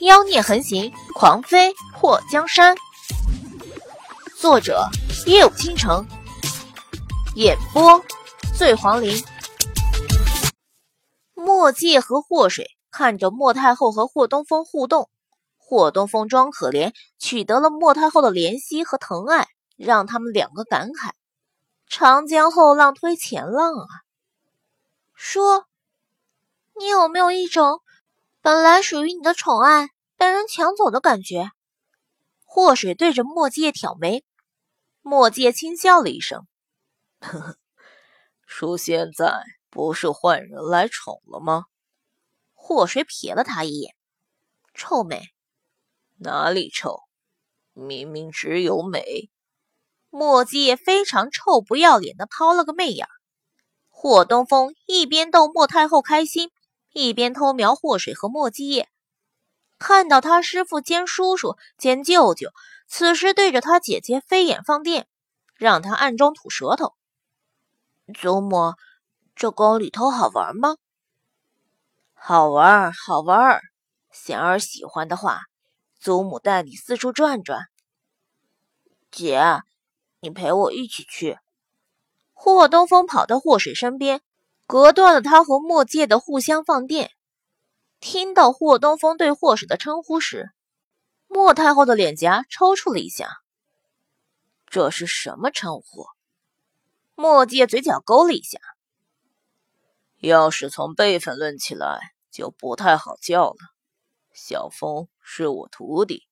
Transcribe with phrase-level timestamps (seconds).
[0.00, 2.74] 妖孽横行，狂飞破江山。
[4.36, 4.88] 作者：
[5.26, 6.06] 夜舞倾城，
[7.36, 8.02] 演播：
[8.56, 9.22] 醉黄林。
[11.34, 15.10] 墨界和祸水看着莫太后和霍东风互动，
[15.58, 19.46] 霍东风装可怜，取得了莫太后的怜惜和疼爱，
[19.76, 21.10] 让他们两个感慨：
[21.86, 23.86] 长江后浪推前浪啊！
[25.14, 25.66] 说，
[26.78, 27.81] 你有没有一种
[28.44, 29.90] 本来属于你的宠爱？
[30.16, 31.52] 被人抢走的感觉。
[32.42, 34.24] 祸水对着墨界挑眉，
[35.00, 36.44] 墨界轻笑了一声
[37.22, 37.56] ：“呵呵，
[38.44, 41.66] 叔现在不是换人来宠了吗？”
[42.52, 43.94] 祸水瞥了他一眼，
[44.74, 45.28] 臭美，
[46.16, 46.98] 哪里臭？
[47.72, 49.30] 明明只有美。
[50.10, 53.06] 墨界非常臭不要脸的抛了个媚眼。
[53.88, 56.50] 霍东风一边逗莫太后开心，
[56.92, 58.88] 一边偷瞄祸水和墨界。
[59.78, 62.50] 看到他师傅兼叔叔兼舅舅，
[62.86, 65.08] 此时对着他姐姐飞眼放电，
[65.56, 66.94] 让他暗中吐舌头。
[68.14, 68.74] 祖母，
[69.34, 70.76] 这宫里头好玩吗？
[72.14, 73.60] 好玩，好玩。
[74.10, 75.40] 贤儿喜欢的话，
[75.98, 77.66] 祖母带你四处转转。
[79.10, 79.62] 姐，
[80.20, 81.38] 你陪我一起去。
[82.32, 84.20] 霍东风跑到霍水身边，
[84.66, 87.10] 隔断了他和墨界的互相放电。
[88.00, 90.50] 听到霍东风对霍水的称呼时，
[91.28, 93.28] 莫太后的脸颊抽搐了一下。
[94.66, 96.06] 这是什么称呼？
[97.14, 98.58] 莫界嘴角勾了一下。
[100.18, 103.56] 要是从辈分论起来，就不太好叫了。
[104.32, 106.26] 小风是我徒弟，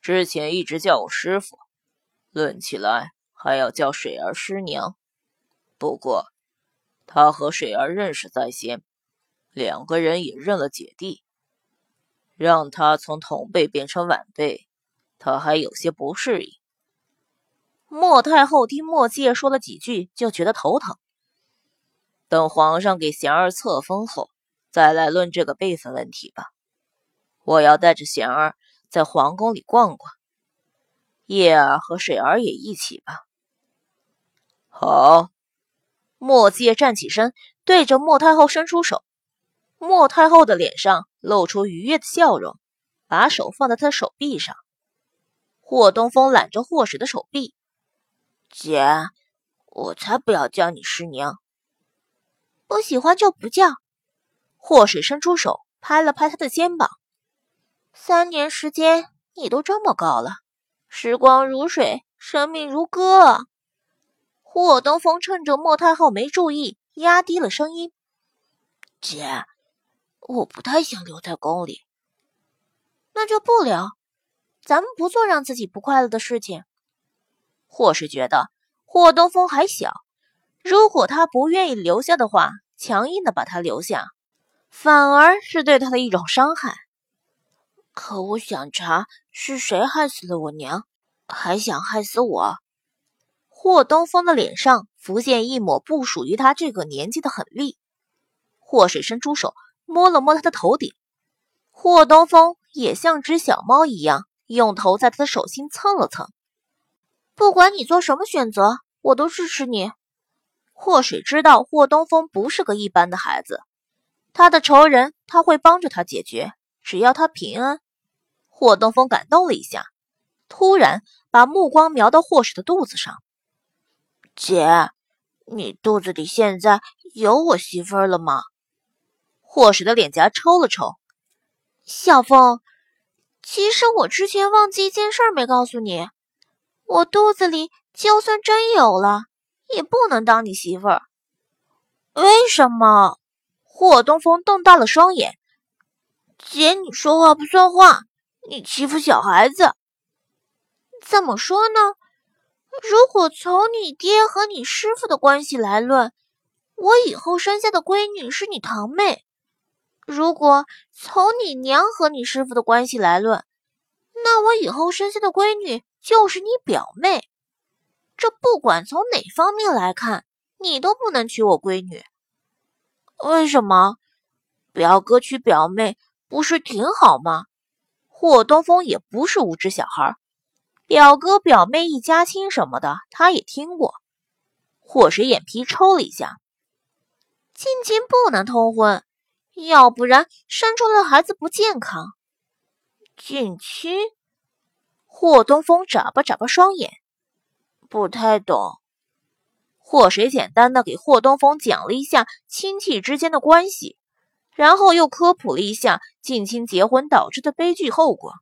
[0.00, 1.58] 之前一直叫我师傅，
[2.30, 4.96] 论起来还要叫水儿师娘。
[5.78, 6.26] 不过，
[7.06, 8.82] 他和水儿认识在先。
[9.50, 11.22] 两个人也认了姐弟，
[12.34, 14.66] 让他从同辈变成晚辈，
[15.20, 16.52] 他还有些不适应。
[17.86, 20.96] 莫太后听莫介说了几句，就觉得头疼。
[22.26, 24.28] 等皇上给贤儿册封后，
[24.72, 26.46] 再来论这个辈分问题吧。
[27.44, 28.56] 我要带着贤儿
[28.88, 30.12] 在皇宫里逛逛，
[31.26, 33.20] 叶儿和水儿也一起吧。
[34.68, 35.33] 好。
[36.26, 37.34] 莫介站起身，
[37.66, 39.04] 对着莫太后伸出手。
[39.76, 42.58] 莫太后的脸上露出愉悦的笑容，
[43.06, 44.56] 把手放在他的手臂上。
[45.60, 47.54] 霍东风揽着霍水的手臂
[48.48, 48.86] ：“姐，
[49.66, 51.36] 我才不要叫你师娘，
[52.66, 53.74] 不喜欢就不叫。”
[54.56, 56.88] 霍水伸出手拍了拍他的肩膀
[57.92, 60.36] ：“三年时间，你都这么高了，
[60.88, 63.46] 时光如水，生命如歌。”
[64.54, 67.90] 霍东风趁着莫太后没注意，压低了声音
[69.02, 69.44] ：“姐。”
[70.28, 71.80] 我不太想留在宫里，
[73.14, 73.88] 那就不留。
[74.64, 76.62] 咱们不做让自己不快乐的事情。
[77.66, 78.52] 或是觉得
[78.84, 79.92] 霍东风还小，
[80.62, 84.06] 如果他不愿意留下的话，强硬的把他留下，
[84.70, 86.76] 反而是对他的一种伤害。
[87.92, 90.84] 可我想查是谁害死了我娘，
[91.26, 92.54] 还想害死我。
[93.64, 97.78] 霍东风的脸上浮现一抹不属于他这个年纪的狠厉。
[98.58, 99.54] 霍水伸出手。
[99.86, 100.94] 摸了摸他的头顶，
[101.70, 106.30] 霍东风也像只小猫一样，用头在他的手心蹭了蹭。
[107.34, 109.90] 不管你做什么选择，我都支持你。
[110.72, 113.60] 霍水知道霍东风不是个一般的孩子，
[114.34, 116.52] 他的仇人他会帮着他解决，
[116.82, 117.80] 只要他平安。
[118.48, 119.84] 霍东风感动了一下，
[120.48, 123.22] 突然把目光瞄到霍水的肚子上。
[124.36, 124.90] 姐，
[125.46, 126.80] 你肚子里现在
[127.14, 128.42] 有我媳妇儿了吗？
[129.40, 130.96] 霍水的脸颊抽了抽，
[131.84, 132.60] 小风，
[133.42, 136.08] 其实我之前忘记一件事没告诉你，
[136.84, 139.22] 我肚子里就算真有了，
[139.72, 141.02] 也不能当你媳妇儿。
[142.14, 143.18] 为什么？
[143.62, 145.38] 霍东风瞪大了双眼。
[146.38, 148.00] 姐，你说话不算话，
[148.48, 149.74] 你欺负小孩子。
[151.00, 151.94] 怎么说呢？
[152.82, 156.12] 如果从你爹和你师傅的关系来论，
[156.74, 159.24] 我以后生下的闺女是你堂妹。
[160.06, 163.44] 如果从你娘和你师傅的关系来论，
[164.24, 167.28] 那我以后生下的闺女就是你表妹。
[168.16, 170.24] 这不管从哪方面来看，
[170.58, 172.02] 你都不能娶我闺女。
[173.24, 173.96] 为什么？
[174.72, 175.96] 表哥娶表妹
[176.28, 177.44] 不是挺好吗？
[178.08, 180.16] 霍东风也不是无知小孩，
[180.94, 183.96] 表哥表妹一家亲什么的，他也听过。
[184.78, 186.36] 霍水眼皮抽了一下，
[187.52, 189.02] 近亲不能通婚。
[189.56, 192.12] 要不然生出来的孩子不健康。
[193.16, 193.98] 近亲？
[195.04, 196.92] 霍东风眨巴眨巴双眼，
[197.90, 198.78] 不太懂。
[199.78, 203.98] 霍水简单的给霍东风讲了一下亲戚之间的关系，
[204.54, 208.34] 然后又科普了一下近亲结婚导致的悲剧后果。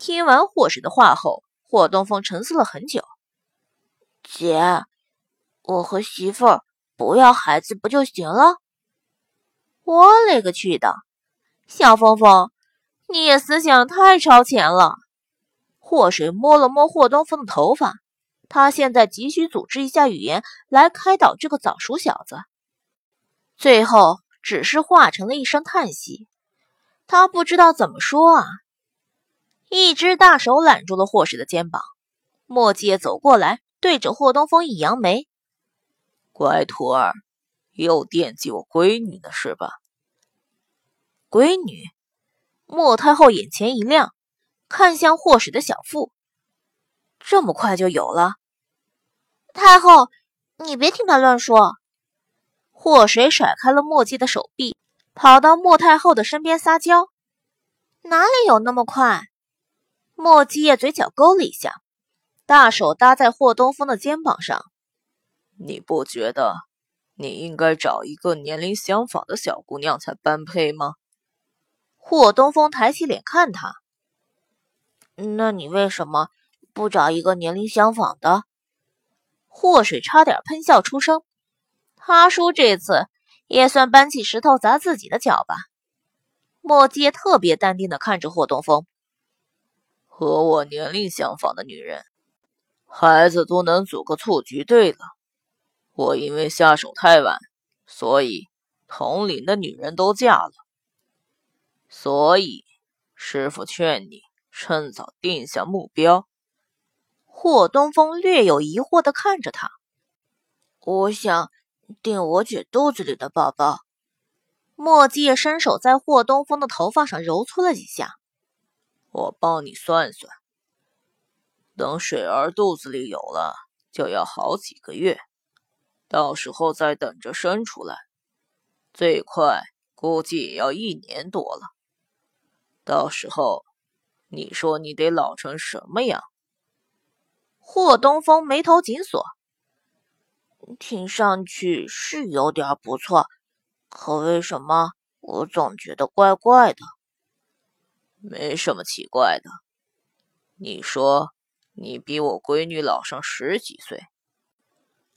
[0.00, 3.04] 听完霍水的话后，霍东风沉思了很久。
[4.22, 4.82] 姐，
[5.62, 6.62] 我和媳妇儿
[6.96, 8.56] 不要孩子不就行了？
[9.84, 10.94] 我勒个去的！
[11.68, 12.50] 小峰峰，
[13.08, 14.94] 你也思想太超前了。
[15.78, 17.96] 霍水摸了摸霍东风的头发，
[18.48, 22.38] 他现在急需组织一下语言来开导这个早熟小子。
[23.58, 26.26] 最后只是化成了一声叹息，
[27.06, 28.46] 他不知道怎么说啊。
[29.70, 31.80] 一只大手揽住了霍水的肩膀，
[32.44, 35.26] 墨迹走过来，对着霍东风一扬眉
[36.32, 37.14] ：“乖徒儿，
[37.70, 39.70] 又惦记我闺女呢是吧？”
[41.30, 41.84] 闺女，
[42.66, 44.12] 莫太后眼前一亮。
[44.68, 46.12] 看向霍水的小腹，
[47.18, 48.34] 这么快就有了？
[49.52, 50.08] 太后，
[50.58, 51.74] 你别听他乱说。
[52.70, 54.76] 霍水甩开了墨迹的手臂，
[55.12, 57.08] 跑到莫太后的身边撒娇
[58.02, 59.24] ：“哪里有那么快？”
[60.20, 61.80] 墨迹也嘴角勾了一下，
[62.44, 64.66] 大手搭在霍东风的肩膀上
[65.56, 66.56] ：“你不觉得
[67.14, 70.92] 你应该找一个年龄相仿的小姑娘才般配吗？”
[71.96, 73.76] 霍东风抬起脸看他。
[75.16, 76.28] 那你为什么
[76.74, 78.44] 不找一个年龄相仿的？
[79.48, 81.22] 霍水差点喷笑出声。
[81.96, 83.06] 他叔这次
[83.46, 85.56] 也算搬起石头砸自己的脚吧？
[86.60, 88.84] 墨迹特别淡定的看着霍东风，
[90.20, 92.04] 和我年龄相仿的女人，
[92.84, 94.98] 孩子都能组个醋局队了。
[95.92, 97.38] 我因为下手太晚，
[97.86, 98.44] 所以
[98.86, 100.52] 同龄的女人都嫁了。
[101.88, 102.66] 所以
[103.14, 104.20] 师傅劝你。
[104.52, 106.28] 趁早定下目标。
[107.24, 109.70] 霍东风略有疑惑的看着他，
[110.80, 111.50] 我想
[112.02, 113.78] 定我姐肚子里的宝宝。
[114.74, 118.18] 墨迹伸手在霍东风的头发上揉搓了几下，
[119.10, 120.32] 我帮你算算，
[121.76, 123.54] 等水儿肚子里有了，
[123.92, 125.18] 就要好几个月，
[126.08, 127.96] 到时候再等着生出来，
[128.92, 129.62] 最快
[129.94, 131.68] 估计也要一年多了，
[132.84, 133.64] 到时候。
[134.32, 136.22] 你说你得老成什么样？
[137.58, 139.24] 霍东风眉头紧锁，
[140.78, 143.26] 听上去是有点不错，
[143.88, 146.78] 可为什么我总觉得怪怪的？
[148.22, 149.50] 没什么奇怪的。
[150.56, 151.30] 你说
[151.72, 154.02] 你比我闺女老上十几岁，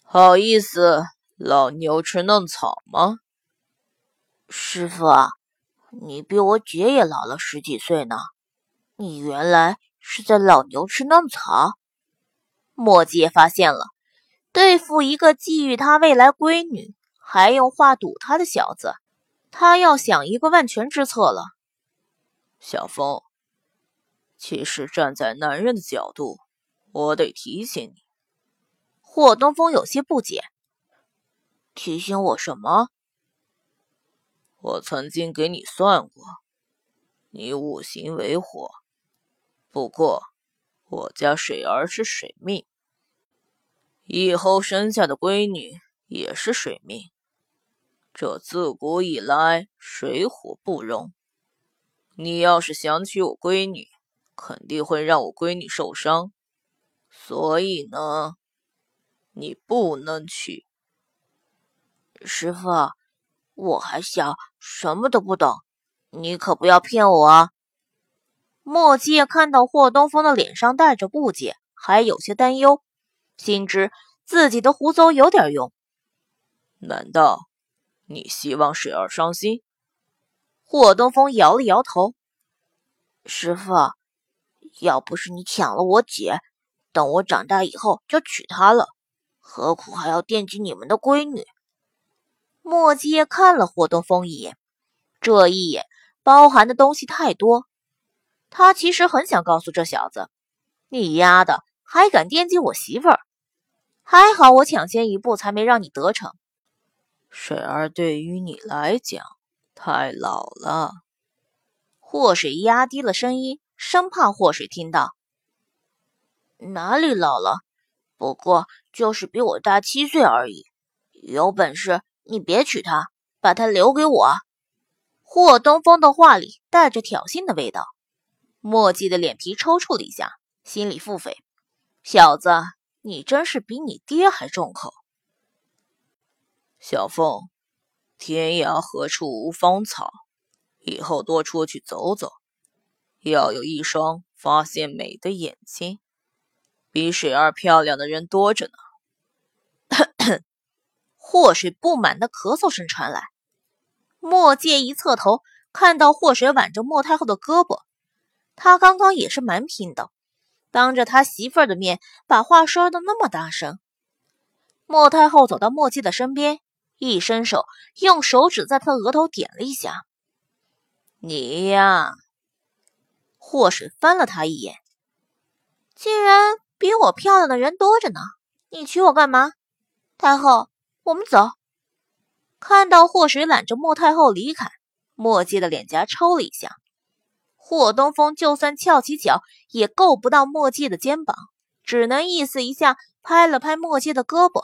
[0.03, 1.03] 好意思
[1.35, 3.17] 老牛吃嫩草吗？
[4.47, 5.05] 师傅，
[5.89, 8.15] 你比我姐也老了十几岁呢。
[8.95, 11.73] 你原来是在老牛吃嫩草？
[12.73, 13.87] 墨迹发现了，
[14.51, 18.93] 对付一个觊觎他未来闺女还用话堵他的小子，
[19.51, 21.43] 他要想一个万全之策了。
[22.65, 23.21] 小风，
[24.37, 26.39] 其实站在男人的角度，
[26.93, 28.05] 我得提醒你。
[29.01, 30.45] 霍东风有些不解，
[31.75, 32.87] 提醒我什么？
[34.61, 36.23] 我曾经给你算过，
[37.31, 38.71] 你五行为火。
[39.69, 40.23] 不过，
[40.85, 42.65] 我家水儿是水命，
[44.05, 47.11] 以后生下的闺女也是水命。
[48.13, 51.13] 这自古以来水火不容。
[52.15, 53.87] 你要是想娶我闺女，
[54.35, 56.31] 肯定会让我闺女受伤。
[57.09, 58.33] 所以呢，
[59.31, 60.65] 你不能娶。
[62.23, 62.91] 师傅，
[63.55, 65.55] 我还小，什么都不懂，
[66.11, 67.49] 你可不要骗我啊！
[68.61, 72.81] 墨迹看到霍东风的脸上带着不解，还有些担忧，
[73.37, 73.91] 心知
[74.23, 75.73] 自己的胡诌有点用。
[76.79, 77.49] 难道
[78.05, 79.61] 你希望水儿伤心？
[80.75, 82.15] 霍东风摇了摇头。
[83.27, 83.91] 师傅，
[84.81, 86.39] 要不是你抢了我姐，
[86.91, 88.87] 等我长大以后就娶她了，
[89.39, 91.45] 何苦还要惦记你们的闺女？
[92.63, 94.57] 墨迹看了霍东风一眼，
[95.21, 95.85] 这一眼
[96.23, 97.67] 包含的东西太多。
[98.49, 100.27] 他其实很想告诉这小子
[100.89, 103.19] ：“你丫的还敢惦记我媳妇儿？
[104.01, 106.33] 还好我抢先一步，才没让你得逞。”
[107.29, 109.23] 水儿对于你来讲
[109.85, 110.93] 太老了。
[111.99, 115.13] 祸水压低了声音，生怕祸水听到。
[116.57, 117.57] 哪里老了？
[118.15, 120.63] 不过就是比我大七岁而已。
[121.11, 123.09] 有本事你别娶她，
[123.41, 124.31] 把她留给我。
[125.21, 127.85] 霍东风的话里带着挑衅的味道。
[128.61, 130.31] 墨迹的脸皮抽搐了一下，
[130.63, 131.35] 心里腹诽：
[132.03, 132.49] 小子，
[133.01, 134.93] 你真是比你爹还重口。
[136.79, 137.49] 小凤，
[138.25, 140.09] 天涯何处无芳草，
[140.79, 142.31] 以后多出去走走，
[143.21, 145.99] 要有一双发现美的眼睛。
[146.89, 148.69] 比水儿漂亮的人多着
[149.89, 150.39] 呢。
[151.17, 153.23] 祸水不满的咳嗽声传来，
[154.21, 155.41] 莫介一侧头，
[155.73, 157.81] 看到祸水挽着莫太后的胳膊。
[158.55, 160.11] 他刚刚也是蛮拼的，
[160.71, 163.79] 当着他媳妇儿的面把话说的那么大声。
[164.85, 166.61] 莫太后走到莫姬的身边，
[167.11, 167.65] 一伸手，
[167.99, 170.03] 用手指在他额头点了一下。
[171.19, 172.13] 你呀，
[173.37, 174.75] 祸水翻了他一眼，
[175.95, 178.19] 竟然比我漂亮的人多着呢，
[178.69, 179.51] 你娶我干嘛？
[180.17, 180.69] 太后，
[181.03, 181.49] 我们走。
[182.59, 184.69] 看到祸水揽着莫太后离开，
[185.15, 186.77] 莫姬的脸颊抽了一下。
[187.55, 189.41] 霍东风就算翘起脚，
[189.71, 191.35] 也够不到墨迹的肩膀，
[191.83, 194.61] 只能意思一下，拍了拍墨迹的胳膊。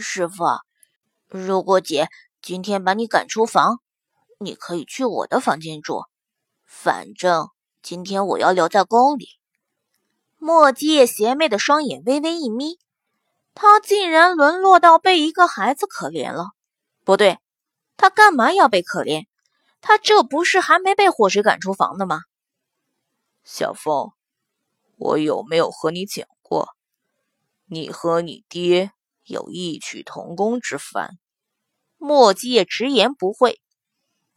[0.00, 0.44] 师傅，
[1.36, 2.10] 如果姐
[2.40, 3.80] 今天把你赶出房，
[4.38, 6.04] 你可以去我的房间住。
[6.64, 7.48] 反正
[7.82, 9.26] 今天我要留在宫里。
[10.38, 12.78] 墨迹邪魅的双眼微微一眯，
[13.52, 16.52] 他竟然沦落到被一个孩子可怜了。
[17.02, 17.40] 不对，
[17.96, 19.26] 他干嘛要被可怜？
[19.80, 22.20] 他这不是还没被祸水赶出房呢吗？
[23.42, 24.12] 小凤，
[24.98, 26.68] 我有没有和你讲过，
[27.66, 28.92] 你和你爹
[29.24, 31.18] 有异曲同工之烦？
[32.04, 33.62] 莫姬也直言不讳。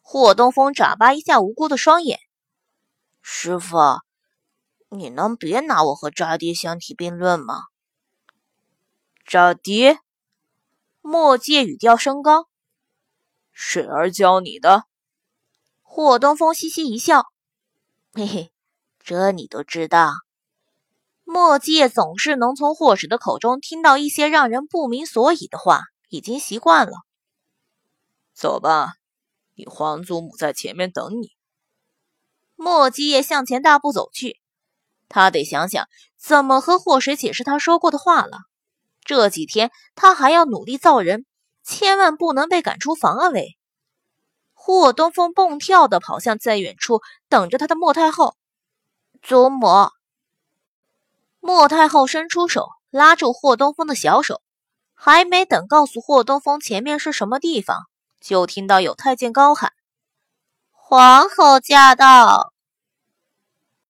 [0.01, 2.17] 霍东风眨巴一下无辜的双眼，
[3.21, 3.99] 师傅，
[4.87, 7.63] 你能别拿我和渣爹相提并论吗？
[9.25, 9.99] 渣爹？
[11.01, 12.47] 莫姬语调升高，
[13.51, 14.85] 水儿教你的？
[15.81, 17.25] 霍东风嘻嘻一笑，
[18.13, 18.53] 嘿嘿，
[19.03, 20.13] 这你都知道。
[21.25, 26.93] 墨界总是能从霍水的口中听到一些让人不明所以的话，已经习惯了。
[28.37, 28.93] 走吧，
[29.55, 31.31] 你皇祖母在前面等你。
[32.55, 34.39] 墨界向前大步走去，
[35.09, 35.87] 他得想想
[36.19, 38.41] 怎么和霍水解释他说过的话了。
[39.03, 41.25] 这几天他还要努力造人，
[41.63, 43.29] 千万不能被赶出房啊！
[43.29, 43.57] 喂。
[44.53, 48.35] 霍东风蹦跳的跑向在远处等着他的莫太后，
[49.23, 49.89] 祖母。
[51.39, 54.43] 莫太后伸出手拉住霍东风的小手，
[54.93, 57.87] 还没等告诉霍东风前面是什么地方，
[58.19, 59.73] 就听到有太监高喊
[60.71, 62.53] ：“皇后驾到！”